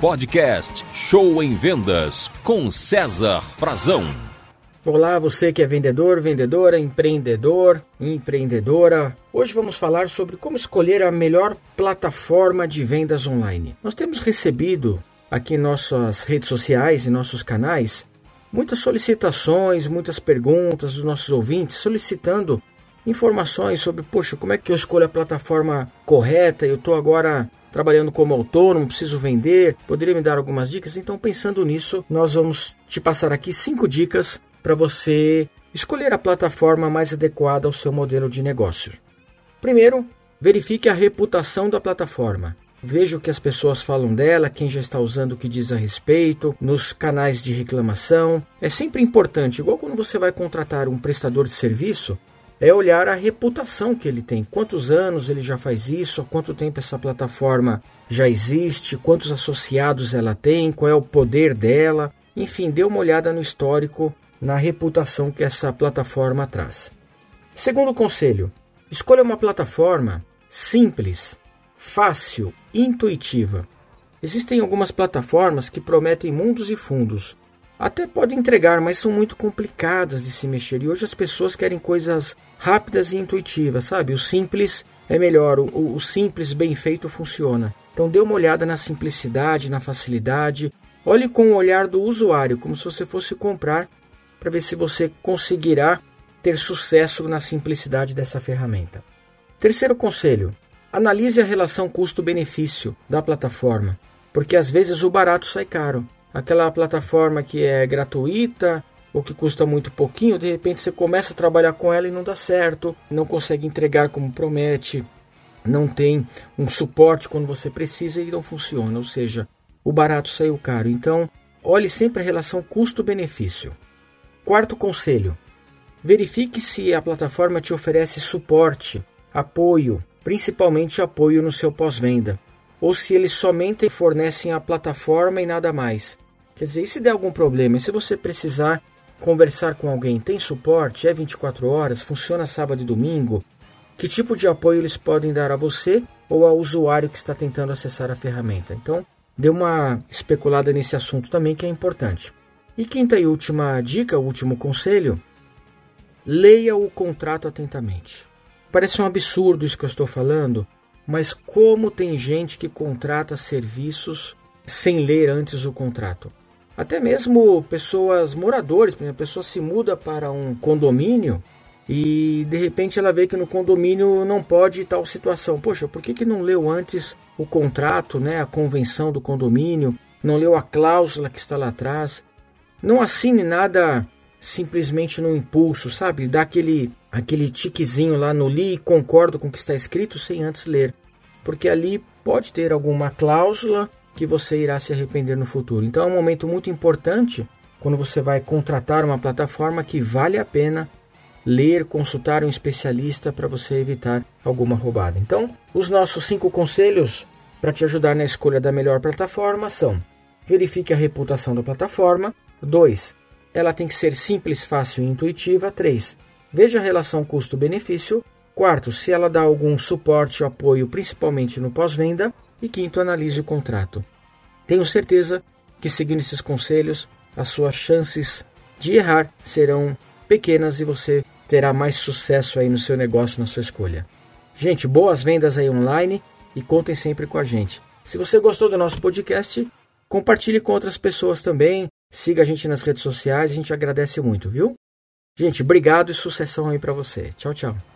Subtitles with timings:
[0.00, 4.04] Podcast Show em Vendas com César Frazão.
[4.84, 9.16] Olá, você que é vendedor, vendedora, empreendedor, empreendedora.
[9.32, 13.74] Hoje vamos falar sobre como escolher a melhor plataforma de vendas online.
[13.82, 18.06] Nós temos recebido aqui em nossas redes sociais e nossos canais
[18.52, 22.62] muitas solicitações, muitas perguntas dos nossos ouvintes solicitando
[23.06, 26.66] informações sobre, poxa, como é que eu escolho a plataforma correta?
[26.66, 30.96] Eu estou agora trabalhando como autônomo, preciso vender, poderia me dar algumas dicas?
[30.96, 36.88] Então, pensando nisso, nós vamos te passar aqui cinco dicas para você escolher a plataforma
[36.88, 38.94] mais adequada ao seu modelo de negócio.
[39.60, 40.06] Primeiro,
[40.40, 42.56] verifique a reputação da plataforma.
[42.82, 45.76] Veja o que as pessoas falam dela, quem já está usando o que diz a
[45.76, 48.42] respeito, nos canais de reclamação.
[48.58, 52.18] É sempre importante, igual quando você vai contratar um prestador de serviço,
[52.60, 54.44] é olhar a reputação que ele tem.
[54.44, 56.20] Quantos anos ele já faz isso?
[56.20, 58.96] Há quanto tempo essa plataforma já existe?
[58.96, 60.72] Quantos associados ela tem?
[60.72, 62.12] Qual é o poder dela?
[62.34, 66.92] Enfim, dê uma olhada no histórico, na reputação que essa plataforma traz.
[67.54, 68.52] Segundo conselho:
[68.90, 71.38] escolha uma plataforma simples,
[71.76, 73.66] fácil, intuitiva.
[74.22, 77.36] Existem algumas plataformas que prometem mundos e fundos.
[77.78, 80.82] Até pode entregar, mas são muito complicadas de se mexer.
[80.82, 84.14] E hoje as pessoas querem coisas rápidas e intuitivas, sabe?
[84.14, 87.74] O simples é melhor, o, o simples bem feito funciona.
[87.92, 90.72] Então dê uma olhada na simplicidade, na facilidade.
[91.04, 93.88] Olhe com o olhar do usuário, como se você fosse comprar,
[94.40, 96.00] para ver se você conseguirá
[96.42, 99.04] ter sucesso na simplicidade dessa ferramenta.
[99.60, 100.56] Terceiro conselho:
[100.90, 103.98] analise a relação custo-benefício da plataforma,
[104.32, 106.06] porque às vezes o barato sai caro
[106.36, 111.36] aquela plataforma que é gratuita ou que custa muito pouquinho, de repente você começa a
[111.36, 115.02] trabalhar com ela e não dá certo, não consegue entregar como promete,
[115.64, 119.48] não tem um suporte quando você precisa e não funciona, ou seja,
[119.82, 120.90] o barato saiu caro.
[120.90, 121.26] Então,
[121.64, 123.74] olhe sempre a relação custo-benefício.
[124.44, 125.36] Quarto conselho:
[126.04, 129.02] verifique se a plataforma te oferece suporte,
[129.32, 132.38] apoio, principalmente apoio no seu pós-venda,
[132.78, 136.18] ou se eles somente fornecem a plataforma e nada mais.
[136.56, 138.82] Quer dizer, e se der algum problema, e se você precisar
[139.20, 141.06] conversar com alguém, tem suporte?
[141.06, 142.02] É 24 horas?
[142.02, 143.44] Funciona sábado e domingo?
[143.96, 147.72] Que tipo de apoio eles podem dar a você ou ao usuário que está tentando
[147.72, 148.74] acessar a ferramenta?
[148.74, 149.04] Então,
[149.36, 152.32] dê uma especulada nesse assunto também que é importante.
[152.76, 155.20] E quinta e última dica, último conselho:
[156.24, 158.26] leia o contrato atentamente.
[158.72, 160.66] Parece um absurdo isso que eu estou falando,
[161.06, 166.30] mas como tem gente que contrata serviços sem ler antes o contrato?
[166.76, 171.42] Até mesmo pessoas moradores, por exemplo, a pessoa se muda para um condomínio
[171.88, 175.58] e de repente ela vê que no condomínio não pode tal situação.
[175.58, 179.96] Poxa, por que, que não leu antes o contrato, né, a convenção do condomínio?
[180.22, 182.22] Não leu a cláusula que está lá atrás?
[182.82, 184.06] Não assine nada
[184.38, 186.28] simplesmente no impulso, sabe?
[186.28, 190.42] Dá aquele, aquele tiquezinho lá no li e concordo com o que está escrito sem
[190.42, 190.92] antes ler.
[191.42, 195.84] Porque ali pode ter alguma cláusula que você irá se arrepender no futuro.
[195.84, 197.46] Então é um momento muito importante
[197.78, 200.88] quando você vai contratar uma plataforma que vale a pena
[201.44, 205.18] ler, consultar um especialista para você evitar alguma roubada.
[205.18, 207.26] Então, os nossos cinco conselhos
[207.60, 210.02] para te ajudar na escolha da melhor plataforma são:
[210.46, 212.34] verifique a reputação da plataforma.
[212.60, 213.14] 2.
[213.54, 215.70] Ela tem que ser simples, fácil e intuitiva.
[215.70, 216.16] 3.
[216.52, 218.24] Veja a relação custo-benefício.
[218.54, 222.32] Quarto, se ela dá algum suporte ou apoio, principalmente no pós-venda.
[222.60, 224.04] E quinto, analise o contrato.
[224.66, 225.42] Tenho certeza
[225.80, 228.44] que seguindo esses conselhos, as suas chances
[228.78, 229.96] de errar serão
[230.26, 234.04] pequenas e você terá mais sucesso aí no seu negócio, na sua escolha.
[234.56, 236.22] Gente, boas vendas aí online
[236.54, 237.80] e contem sempre com a gente.
[238.04, 239.66] Se você gostou do nosso podcast,
[240.08, 241.88] compartilhe com outras pessoas também.
[242.10, 244.74] Siga a gente nas redes sociais, a gente agradece muito, viu?
[245.38, 247.30] Gente, obrigado e sucessão aí para você.
[247.36, 247.95] Tchau, tchau.